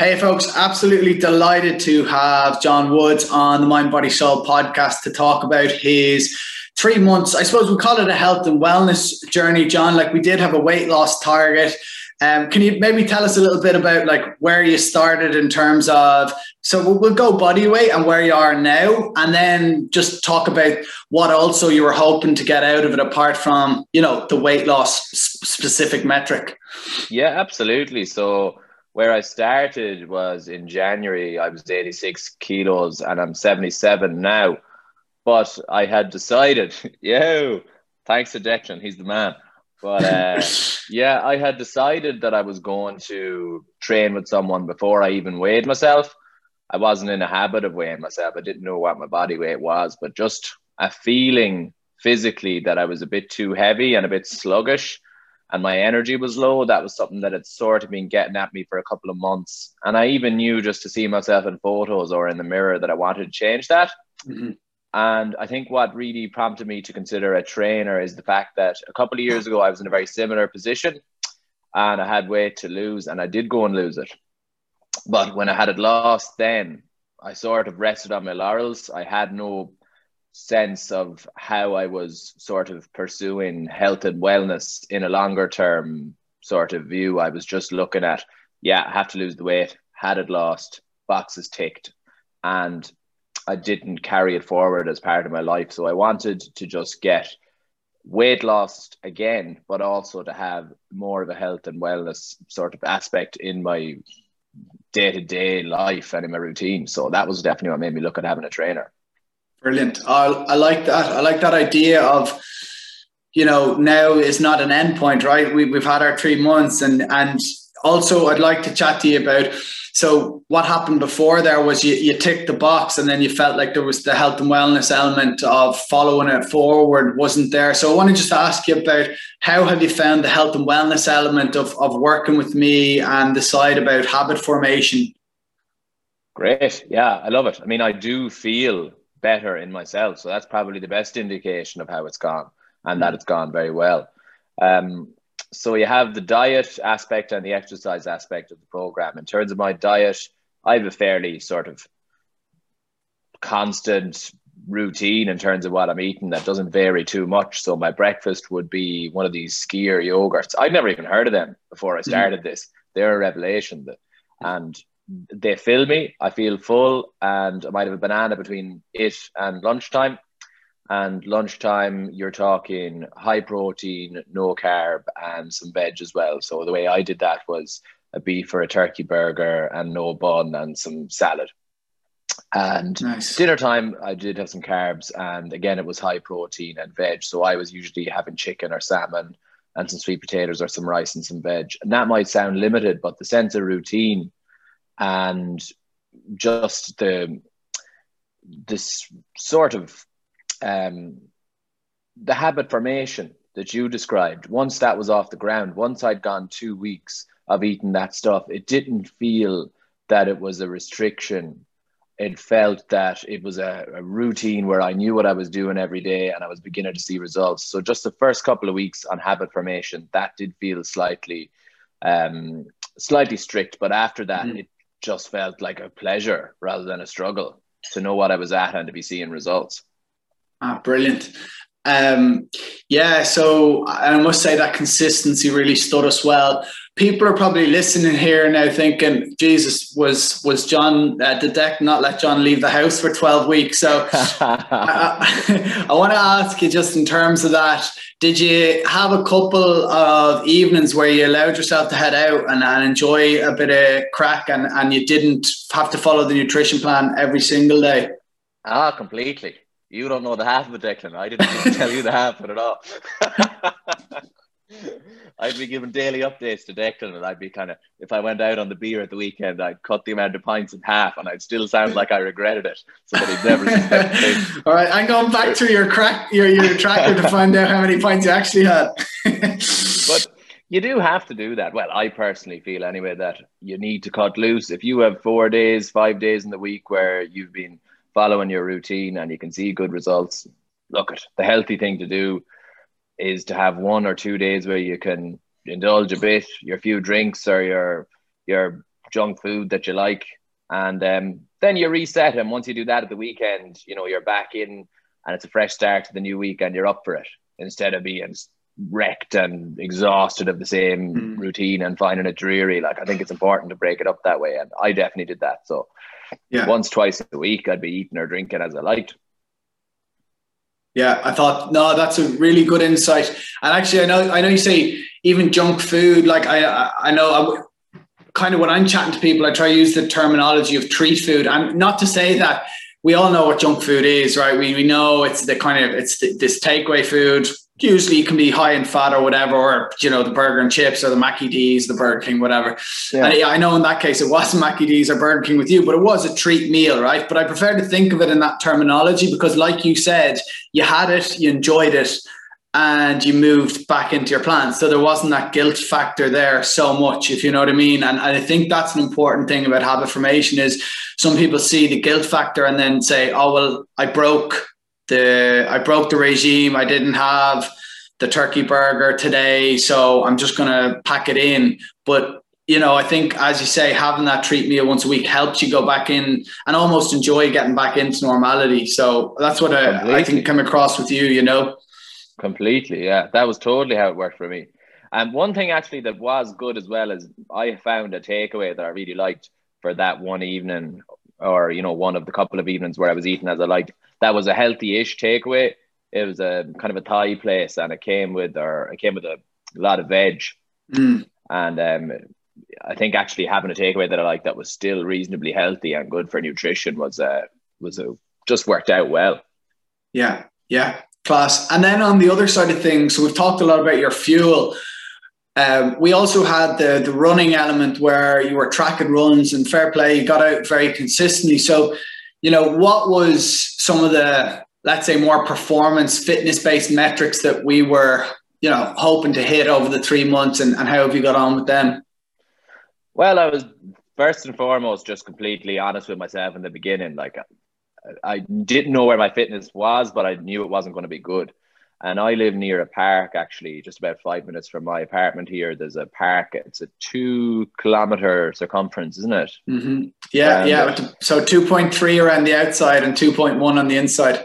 [0.00, 5.10] Hey, folks, absolutely delighted to have John Woods on the Mind Body Soul podcast to
[5.10, 6.38] talk about his
[6.76, 7.34] three months.
[7.34, 9.96] I suppose we call it a health and wellness journey, John.
[9.96, 11.74] Like we did have a weight loss target.
[12.20, 15.48] Um, can you maybe tell us a little bit about like where you started in
[15.48, 19.90] terms of so we'll, we'll, go body weight and where you are now, and then
[19.90, 23.84] just talk about what also you were hoping to get out of it apart from
[23.92, 26.56] you know the weight loss specific metric.
[27.10, 28.04] Yeah, absolutely.
[28.04, 28.60] So
[28.98, 31.38] where I started was in January.
[31.38, 34.58] I was 86 kilos and I'm 77 now.
[35.24, 37.60] But I had decided, yo,
[38.06, 39.36] thanks to Declan, he's the man.
[39.80, 40.42] But uh,
[40.90, 45.38] yeah, I had decided that I was going to train with someone before I even
[45.38, 46.12] weighed myself.
[46.68, 48.34] I wasn't in a habit of weighing myself.
[48.36, 52.86] I didn't know what my body weight was, but just a feeling physically that I
[52.86, 55.00] was a bit too heavy and a bit sluggish
[55.50, 58.52] and my energy was low, that was something that had sort of been getting at
[58.52, 59.74] me for a couple of months.
[59.84, 62.90] And I even knew just to see myself in photos or in the mirror that
[62.90, 63.90] I wanted to change that.
[64.26, 64.50] Mm-hmm.
[64.92, 68.76] And I think what really prompted me to consider a trainer is the fact that
[68.88, 71.00] a couple of years ago, I was in a very similar position
[71.74, 74.10] and I had weight to lose, and I did go and lose it.
[75.06, 76.82] But when I had it lost, then
[77.22, 78.88] I sort of rested on my laurels.
[78.90, 79.72] I had no
[80.38, 86.14] sense of how I was sort of pursuing health and wellness in a longer term
[86.40, 87.18] sort of view.
[87.18, 88.24] I was just looking at,
[88.62, 91.92] yeah, I have to lose the weight, had it lost, boxes ticked,
[92.44, 92.90] and
[93.46, 95.72] I didn't carry it forward as part of my life.
[95.72, 97.34] So I wanted to just get
[98.04, 102.84] weight loss again, but also to have more of a health and wellness sort of
[102.84, 103.96] aspect in my
[104.92, 106.86] day to day life and in my routine.
[106.86, 108.92] So that was definitely what made me look at having a trainer.
[109.62, 109.98] Brilliant.
[110.06, 111.12] I, I like that.
[111.12, 112.40] I like that idea of,
[113.34, 115.52] you know, now is not an endpoint, right?
[115.54, 117.40] We, we've had our three months, and and
[117.82, 119.52] also I'd like to chat to you about.
[119.98, 123.56] So what happened before there was you, you ticked the box and then you felt
[123.56, 127.74] like there was the health and wellness element of following it forward wasn't there.
[127.74, 129.10] So I want to just ask you about
[129.40, 133.34] how have you found the health and wellness element of, of working with me and
[133.34, 135.12] the side about habit formation?
[136.36, 136.84] Great.
[136.88, 137.58] Yeah, I love it.
[137.60, 140.18] I mean, I do feel better in myself.
[140.18, 142.50] So that's probably the best indication of how it's gone
[142.84, 144.08] and that it's gone very well.
[144.60, 145.14] Um,
[145.52, 149.18] so you have the diet aspect and the exercise aspect of the program.
[149.18, 150.20] In terms of my diet,
[150.64, 151.86] I have a fairly sort of
[153.40, 154.32] constant
[154.66, 157.62] routine in terms of what I'm eating that doesn't vary too much.
[157.62, 160.54] So my breakfast would be one of these Skyr yogurts.
[160.58, 162.10] I'd never even heard of them before I mm-hmm.
[162.10, 162.48] started mm-hmm.
[162.48, 162.68] this.
[162.94, 163.86] They're a revelation.
[164.40, 164.76] And
[165.08, 166.14] they fill me.
[166.20, 170.18] I feel full, and I might have a banana between it and lunchtime.
[170.90, 176.40] And lunchtime, you're talking high protein, no carb, and some veg as well.
[176.40, 177.82] So the way I did that was
[178.14, 181.50] a beef or a turkey burger and no bun and some salad.
[182.54, 183.36] And nice.
[183.36, 187.22] dinner time, I did have some carbs, and again, it was high protein and veg.
[187.22, 189.36] So I was usually having chicken or salmon
[189.76, 191.72] and some sweet potatoes or some rice and some veg.
[191.82, 194.32] And that might sound limited, but the sense of routine
[194.98, 195.62] and
[196.34, 197.40] just the
[198.66, 200.04] this sort of
[200.62, 201.18] um,
[202.22, 204.46] the habit formation that you described.
[204.46, 208.44] Once that was off the ground, once I'd gone two weeks of eating that stuff,
[208.48, 209.70] it didn't feel
[210.08, 211.64] that it was a restriction.
[212.18, 215.78] It felt that it was a, a, routine where I knew what I was doing
[215.78, 217.64] every day and I was beginning to see results.
[217.64, 221.50] So just the first couple of weeks on habit formation, that did feel slightly
[222.02, 222.66] um,
[222.98, 223.78] slightly strict.
[223.78, 224.60] But after that, mm.
[224.60, 224.68] it
[225.00, 228.74] just felt like a pleasure rather than a struggle to know what I was at
[228.74, 229.82] and to be seeing results.
[230.60, 231.32] Ah, brilliant.
[231.84, 232.48] Um,
[232.88, 236.66] yeah, so I must say that consistency really stood us well.
[236.96, 242.02] People are probably listening here now thinking, Jesus, was was John uh, the deck not
[242.02, 243.78] let John leave the house for 12 weeks?
[243.78, 247.88] So I, I want to ask you just in terms of that,
[248.20, 252.64] did you have a couple of evenings where you allowed yourself to head out and,
[252.64, 256.80] and enjoy a bit of crack and, and you didn't have to follow the nutrition
[256.80, 258.10] plan every single day?
[258.64, 259.54] Ah, completely.
[259.90, 261.16] You don't know the half of it, Declan.
[261.16, 262.76] I didn't tell you the half of it at all.
[265.40, 268.40] I'd be giving daily updates to Declan, and I'd be kind of, if I went
[268.40, 271.16] out on the beer at the weekend, I'd cut the amount of pints in half,
[271.16, 274.62] and I'd still sound like I regretted it, so that he'd never.
[274.66, 277.80] All right, I'm going back to your crack, your your tracker to find out how
[277.80, 278.90] many pints you actually had.
[279.24, 280.26] but
[280.68, 281.72] you do have to do that.
[281.72, 284.70] Well, I personally feel anyway that you need to cut loose.
[284.70, 287.78] If you have four days, five days in the week where you've been
[288.18, 290.44] following your routine and you can see good results,
[290.90, 292.42] look at the healthy thing to do
[293.16, 296.98] is to have one or two days where you can indulge a bit, your few
[297.00, 298.08] drinks or your
[298.44, 300.26] your junk food that you like,
[300.68, 302.36] and um, then you reset.
[302.36, 304.88] And once you do that at the weekend, you know you're back in,
[305.24, 307.94] and it's a fresh start to the new week, and you're up for it instead
[307.94, 308.34] of being
[308.90, 311.38] wrecked and exhausted of the same mm.
[311.38, 312.80] routine and finding it dreary.
[312.80, 315.40] Like I think it's important to break it up that way, and I definitely did
[315.46, 315.68] that.
[315.68, 315.86] So
[316.50, 316.66] yeah.
[316.66, 319.14] once, twice a week, I'd be eating or drinking as I liked.
[320.94, 323.28] Yeah, I thought no, that's a really good insight.
[323.62, 326.26] And actually, I know I know you say even junk food.
[326.26, 327.30] Like I I know
[327.94, 327.98] I,
[328.32, 331.16] kind of when I'm chatting to people, I try to use the terminology of treat
[331.20, 331.46] food.
[331.46, 332.66] And not to say that
[333.02, 334.58] we all know what junk food is, right?
[334.58, 337.46] We we know it's the kind of it's the, this takeaway food
[337.80, 340.70] usually it can be high in fat or whatever, or you know, the burger and
[340.70, 342.76] chips or the Mackie D's, the Burger King, whatever.
[343.12, 343.26] Yeah.
[343.26, 345.70] And yeah, I know in that case it wasn't Mackie D's or Burger King with
[345.70, 347.28] you, but it was a treat meal, right?
[347.28, 350.38] But I prefer to think of it in that terminology because, like you said,
[350.72, 352.18] you had it, you enjoyed it,
[352.74, 354.78] and you moved back into your plans.
[354.78, 358.02] So there wasn't that guilt factor there so much, if you know what I mean.
[358.02, 360.82] And, and I think that's an important thing about habit formation is
[361.16, 364.68] some people see the guilt factor and then say, oh well, I broke
[365.08, 366.76] the I broke the regime.
[366.76, 367.68] I didn't have
[368.18, 371.78] the turkey burger today, so I'm just going to pack it in.
[372.04, 375.26] But you know, I think as you say, having that treat meal once a week
[375.26, 378.84] helps you go back in and almost enjoy getting back into normality.
[378.84, 381.24] So that's what I, I think come across with you.
[381.24, 381.76] You know,
[382.38, 383.04] completely.
[383.04, 384.66] Yeah, that was totally how it worked for me.
[385.10, 388.84] And one thing actually that was good as well is I found a takeaway that
[388.84, 389.48] I really liked
[389.80, 391.02] for that one evening,
[391.38, 393.64] or you know, one of the couple of evenings where I was eating as I
[393.64, 395.74] liked that was a healthy-ish takeaway.
[396.10, 399.14] It was a kind of a Thai place, and it came with or it came
[399.14, 399.38] with a
[399.74, 400.42] lot of veg,
[400.92, 401.26] mm.
[401.50, 402.12] and um,
[402.82, 406.10] I think actually having a takeaway that I like that was still reasonably healthy and
[406.10, 407.42] good for nutrition was uh,
[407.80, 409.42] was a, just worked out well.
[410.12, 411.70] Yeah, yeah, class.
[411.70, 414.10] And then on the other side of things, so we've talked a lot about your
[414.10, 414.76] fuel.
[415.58, 419.90] Um, we also had the the running element where you were tracking runs and fair
[419.90, 420.18] play.
[420.18, 421.58] You got out very consistently.
[421.58, 421.96] So
[422.42, 427.64] you know, what was some of the, let's say, more performance fitness based metrics that
[427.64, 428.26] we were,
[428.60, 431.36] you know, hoping to hit over the three months and, and how have you got
[431.36, 432.02] on with them?
[433.14, 433.64] Well, I was
[434.16, 437.16] first and foremost just completely honest with myself in the beginning.
[437.16, 437.36] Like,
[438.22, 441.18] I didn't know where my fitness was, but I knew it wasn't going to be
[441.18, 441.52] good.
[442.00, 445.74] And I live near a park, actually, just about five minutes from my apartment here.
[445.74, 446.50] There's a park.
[446.52, 449.52] It's a two kilometer circumference, isn't it?
[449.68, 450.04] Mm-hmm.
[450.32, 451.08] Yeah, and yeah.
[451.20, 454.44] So 2.3 around the outside and 2.1 on the inside.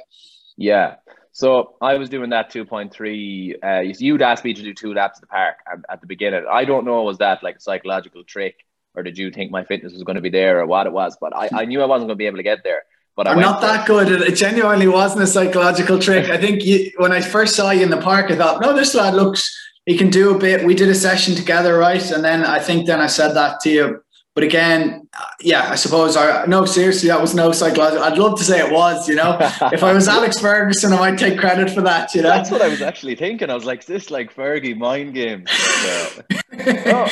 [0.57, 0.95] Yeah.
[1.31, 3.63] So I was doing that 2.3.
[3.63, 5.57] Uh, you'd asked me to do two laps of the park
[5.89, 6.45] at the beginning.
[6.51, 8.55] I don't know, was that like a psychological trick
[8.95, 11.17] or did you think my fitness was going to be there or what it was?
[11.19, 12.83] But I, I knew I wasn't going to be able to get there.
[13.15, 14.09] But I'm not that good.
[14.09, 16.29] It genuinely wasn't a psychological trick.
[16.29, 18.95] I think you, when I first saw you in the park, I thought, no, this
[18.95, 19.55] lad looks,
[19.85, 20.65] he can do a bit.
[20.65, 22.03] We did a session together, right?
[22.11, 24.03] And then I think then I said that to you.
[24.33, 28.03] But again, uh, yeah, I suppose I no seriously, that was no psychological.
[28.03, 29.37] I'd love to say it was, you know.
[29.71, 32.29] if I was Alex Ferguson, I might take credit for that, you know.
[32.29, 33.51] That's what I was actually thinking.
[33.51, 35.43] I was like, this like Fergie mind game.
[36.51, 37.05] no,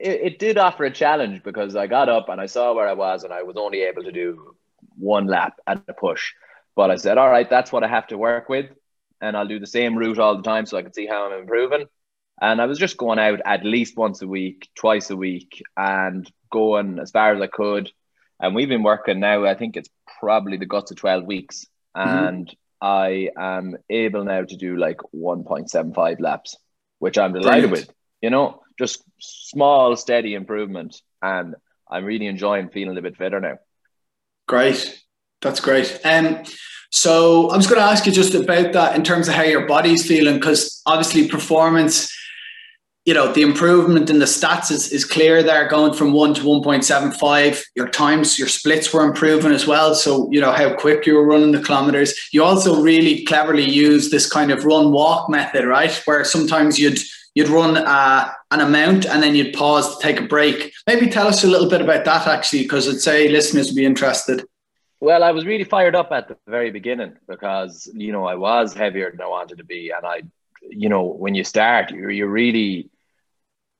[0.00, 2.94] it, it did offer a challenge because I got up and I saw where I
[2.94, 4.56] was and I was only able to do
[4.96, 6.32] one lap at a push.
[6.74, 8.70] But I said, all right, that's what I have to work with.
[9.20, 11.40] And I'll do the same route all the time so I can see how I'm
[11.40, 11.86] improving.
[12.40, 16.28] And I was just going out at least once a week, twice a week, and
[16.50, 17.90] going as far as I could.
[18.40, 21.66] And we've been working now, I think it's probably the guts of 12 weeks.
[21.96, 22.08] Mm-hmm.
[22.26, 22.54] And mm-hmm.
[22.84, 26.56] I am able now to do like 1.75 laps,
[26.98, 27.88] which I'm delighted Brilliant.
[27.88, 27.96] with.
[28.20, 31.00] You know, just small, steady improvement.
[31.20, 31.54] And
[31.88, 33.58] I'm really enjoying feeling a bit fitter now.
[34.46, 35.02] Great.
[35.40, 35.98] That's great.
[36.04, 36.44] Um,
[36.90, 39.66] so I'm just going to ask you just about that in terms of how your
[39.66, 42.14] body's feeling, because obviously performance,
[43.04, 46.42] you know, the improvement in the stats is, is clear there, going from one to
[46.42, 47.64] 1.75.
[47.74, 49.94] Your times, your splits were improving as well.
[49.94, 52.14] So, you know, how quick you were running the kilometers.
[52.32, 55.90] You also really cleverly use this kind of run walk method, right?
[56.04, 56.98] Where sometimes you'd
[57.34, 60.72] you'd run uh, an amount and then you'd pause to take a break.
[60.86, 63.84] Maybe tell us a little bit about that actually, because I'd say listeners would be
[63.84, 64.44] interested.
[65.00, 68.72] Well, I was really fired up at the very beginning because you know I was
[68.72, 70.22] heavier than I wanted to be, and I,
[70.62, 72.88] you know, when you start, you're, you're really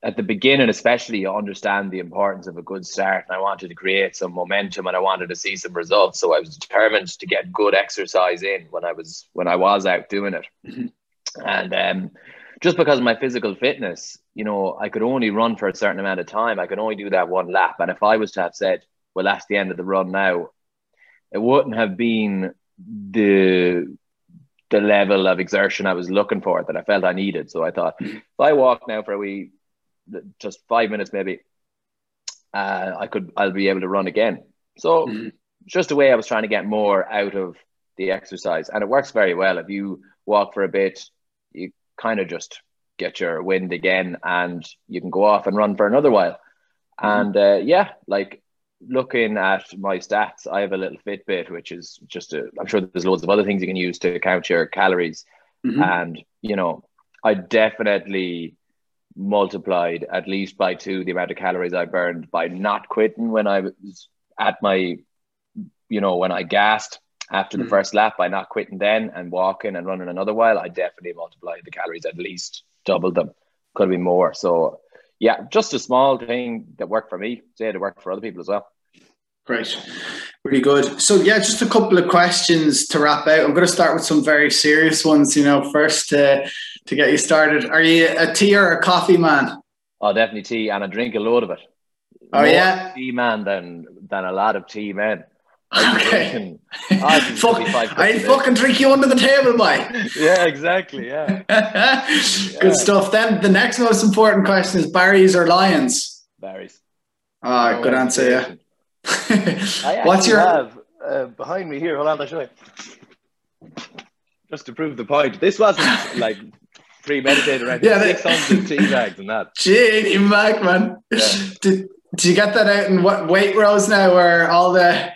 [0.03, 3.27] at the beginning, especially, you understand the importance of a good start.
[3.29, 6.19] And I wanted to create some momentum, and I wanted to see some results.
[6.19, 9.87] So I was determined to get good exercise in when I was when I was
[9.87, 10.87] out doing it, mm-hmm.
[11.47, 12.11] and um,
[12.63, 15.99] just because of my physical fitness, you know, I could only run for a certain
[15.99, 16.61] amount of time.
[16.61, 17.77] I could only do that one lap.
[17.81, 18.83] And if I was to have said,
[19.15, 20.51] well, that's the end of the run now,
[21.33, 23.97] it wouldn't have been the
[24.71, 27.51] the level of exertion I was looking for that I felt I needed.
[27.51, 29.51] So I thought, if I walk now for a wee,
[30.39, 31.41] just five minutes maybe,
[32.55, 34.45] uh, I could I'll be able to run again.
[34.79, 35.29] So mm-hmm.
[35.67, 37.57] just a way I was trying to get more out of
[37.97, 39.59] the exercise, and it works very well.
[39.59, 41.05] If you walk for a bit,
[42.03, 42.61] kind of just
[42.99, 46.39] get your wind again, and you can go off and run for another while.
[47.01, 47.07] Mm-hmm.
[47.07, 48.43] And uh, yeah, like
[48.87, 52.49] looking at my stats, I have a little Fitbit, which is just a.
[52.59, 55.25] I'm sure there's loads of other things you can use to count your calories,
[55.65, 55.83] mm-hmm.
[55.83, 56.85] and you know,
[57.25, 58.57] I definitely
[59.15, 63.47] multiplied at least by two the amount of calories I burned by not quitting when
[63.47, 64.09] I was
[64.41, 64.97] at my,
[65.89, 66.99] you know, when I gassed
[67.33, 67.71] after the mm-hmm.
[67.71, 70.59] first lap by not quitting then and walking and running another while.
[70.59, 73.31] I definitely multiplied the calories at least doubled them,
[73.75, 74.35] could be more.
[74.35, 74.81] So
[75.19, 77.43] yeah, just a small thing that worked for me.
[77.57, 78.67] Say it worked for other people as well.
[79.47, 79.77] Great.
[80.45, 81.01] Really good.
[81.01, 83.41] So yeah, just a couple of questions to wrap out.
[83.41, 85.37] I'm going to start with some very serious ones.
[85.37, 86.49] You know, first to
[86.87, 87.65] to get you started.
[87.65, 89.61] Are you a tea or a coffee man?
[90.01, 91.61] Oh, definitely tea, and I drink a load of it.
[92.33, 95.25] Oh More yeah, tea man than than a lot of tea men.
[95.75, 96.59] Okay.
[96.91, 97.61] I, Fuck,
[97.99, 99.87] I fucking drink you under the table, boy.
[100.19, 101.07] yeah, exactly.
[101.07, 101.43] Yeah.
[101.49, 102.73] Good yeah.
[102.73, 103.11] stuff.
[103.11, 106.25] Then the next most important question is Barry's or Lyons?
[106.41, 106.79] Barry's.
[107.43, 108.59] Ah, oh, good answer.
[109.05, 110.05] Yeah.
[110.05, 111.97] What's your have, uh, behind me here?
[111.97, 112.49] Hold on, I'll show you.
[114.49, 116.37] Just to prove the point, this wasn't like
[117.03, 117.91] premeditated anything.
[117.91, 119.57] Yeah, six hundred tea bags and that.
[119.57, 121.03] Gee, Mac, man.
[121.11, 121.19] Yeah.
[121.61, 125.13] Did, did you get that out in what Waitrose now, where all the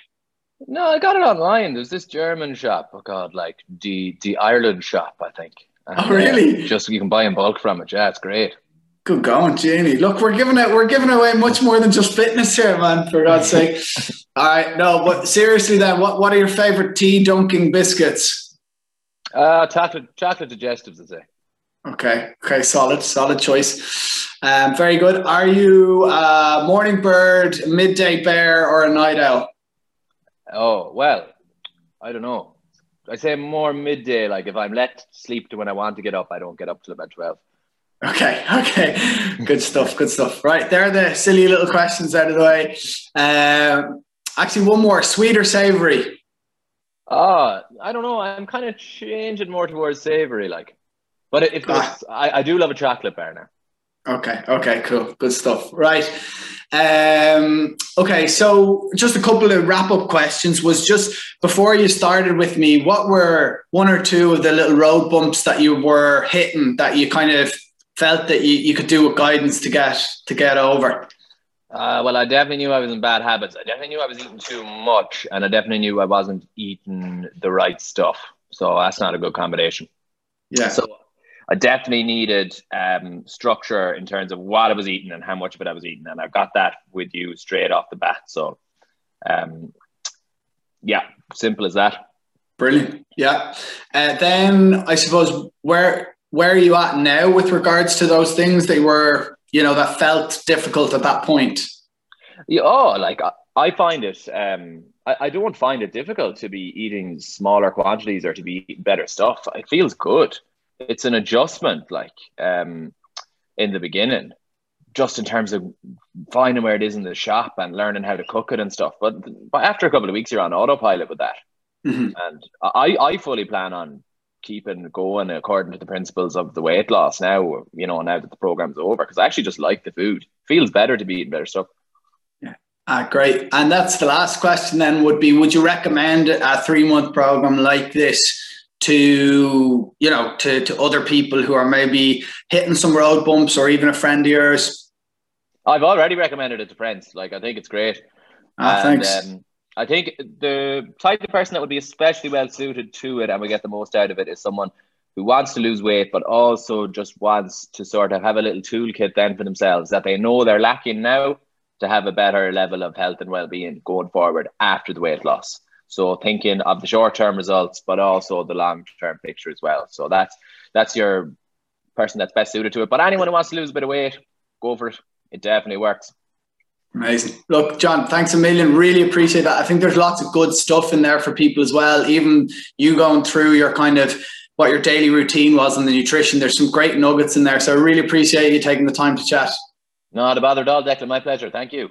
[0.67, 1.75] no, I got it online.
[1.75, 5.55] There's this German shop called like the the Ireland shop, I think.
[5.87, 6.65] And, oh, really?
[6.65, 7.93] Uh, just you can buy in bulk from it.
[7.93, 8.55] Yeah, it's great.
[9.05, 9.97] Good going, Janie.
[9.97, 10.69] Look, we're giving it.
[10.69, 13.09] We're giving away much more than just fitness here, man.
[13.09, 13.81] For God's sake.
[14.37, 18.59] All right, no, but seriously, then, what what are your favorite tea dunking biscuits?
[19.33, 21.21] Uh, chocolate chocolate digestives, I'd say.
[21.87, 22.33] Okay.
[22.45, 22.63] Okay.
[22.63, 23.03] Solid.
[23.03, 24.27] Solid choice.
[24.43, 25.25] Um, very good.
[25.25, 29.49] Are you a morning bird, midday bear, or a night owl?
[30.57, 31.29] Oh well,
[32.03, 32.55] I don't know.
[33.09, 34.27] I say more midday.
[34.27, 36.69] Like if I'm let sleep to when I want to get up, I don't get
[36.69, 37.39] up till about twelve.
[38.03, 40.43] Okay, okay, good stuff, good stuff.
[40.45, 42.77] Right, there are the silly little questions out of the way.
[43.15, 44.03] Um,
[44.37, 46.23] actually, one more: sweet or savory?
[47.09, 48.19] Ah, I don't know.
[48.19, 50.75] I'm kind of changing more towards savory, like.
[51.31, 51.99] But if ah.
[52.09, 53.47] I, I do love a chocolate bar now.
[54.07, 55.71] Okay, okay, cool, good stuff.
[55.73, 56.09] Right.
[56.73, 62.37] Um, okay, so just a couple of wrap up questions was just before you started
[62.37, 66.23] with me, what were one or two of the little road bumps that you were
[66.23, 67.53] hitting that you kind of
[67.97, 71.09] felt that you, you could do with guidance to get to get over?
[71.71, 73.57] Uh, well, I definitely knew I was in bad habits.
[73.57, 77.29] I definitely knew I was eating too much, and I definitely knew I wasn't eating
[77.41, 78.19] the right stuff.
[78.53, 79.89] So that's not a good combination.
[80.51, 80.69] Yeah.
[80.69, 80.87] So
[81.49, 85.55] I definitely needed um, structure in terms of what I was eating and how much
[85.55, 88.23] of it I was eating, and I got that with you straight off the bat.
[88.27, 88.59] So,
[89.25, 89.73] um,
[90.83, 91.03] yeah,
[91.35, 92.11] simple as that.
[92.59, 93.07] Brilliant.
[93.17, 93.55] Yeah.
[93.95, 98.67] Uh, then I suppose where where are you at now with regards to those things
[98.67, 101.69] that were you know that felt difficult at that point?
[102.49, 104.29] Yeah, oh, like I, I find it.
[104.33, 108.65] Um, I, I don't find it difficult to be eating smaller quantities or to be
[108.69, 109.47] eating better stuff.
[109.55, 110.37] It feels good
[110.79, 112.93] it's an adjustment like um
[113.57, 114.33] in the beginning
[114.97, 115.63] just in terms of
[116.33, 118.95] finding where it is in the shop and learning how to cook it and stuff.
[118.99, 119.17] But,
[119.51, 121.37] but after a couple of weeks you're on autopilot with that.
[121.87, 122.13] Mm-hmm.
[122.21, 124.03] and i i fully plan on
[124.43, 128.29] keeping going according to the principles of the weight loss now you know now that
[128.29, 130.25] the program's over because i actually just like the food.
[130.49, 131.67] Feels better to be eating better stuff.
[132.41, 132.55] Yeah.
[132.89, 133.49] Ah, great.
[133.53, 137.59] And that's the last question then would be would you recommend a three month program
[137.59, 138.46] like this
[138.81, 143.69] to you know to, to other people who are maybe hitting some road bumps or
[143.69, 144.91] even a friend of yours.
[145.65, 147.13] I've already recommended it to friends.
[147.15, 148.01] Like i think it's great.
[148.59, 149.31] Ah, and, thanks.
[149.31, 149.45] um,
[149.77, 153.41] i think the type of person that would be especially well suited to it and
[153.41, 154.71] we get the most out of it is someone
[155.15, 158.63] who wants to lose weight but also just wants to sort of have a little
[158.63, 161.39] toolkit then for themselves that they know they're lacking now
[161.81, 165.61] to have a better level of health and well-being going forward after the weight loss
[165.89, 169.87] so thinking of the short term results, but also the long term picture as well.
[169.91, 170.37] So that's
[170.75, 171.33] that's your
[171.95, 172.91] person that's best suited to it.
[172.91, 174.19] But anyone who wants to lose a bit of weight,
[174.61, 174.99] go for it.
[175.31, 176.13] It definitely works.
[176.95, 177.43] Amazing.
[177.49, 178.75] Look, John, thanks a million.
[178.75, 179.59] Really appreciate that.
[179.59, 182.09] I think there's lots of good stuff in there for people as well.
[182.09, 184.17] Even you going through your kind of
[184.57, 186.41] what your daily routine was and the nutrition.
[186.41, 187.61] There's some great nuggets in there.
[187.61, 189.51] So I really appreciate you taking the time to chat.
[190.13, 191.09] Not a bother at all, Declan.
[191.09, 191.51] My pleasure.
[191.51, 191.91] Thank you.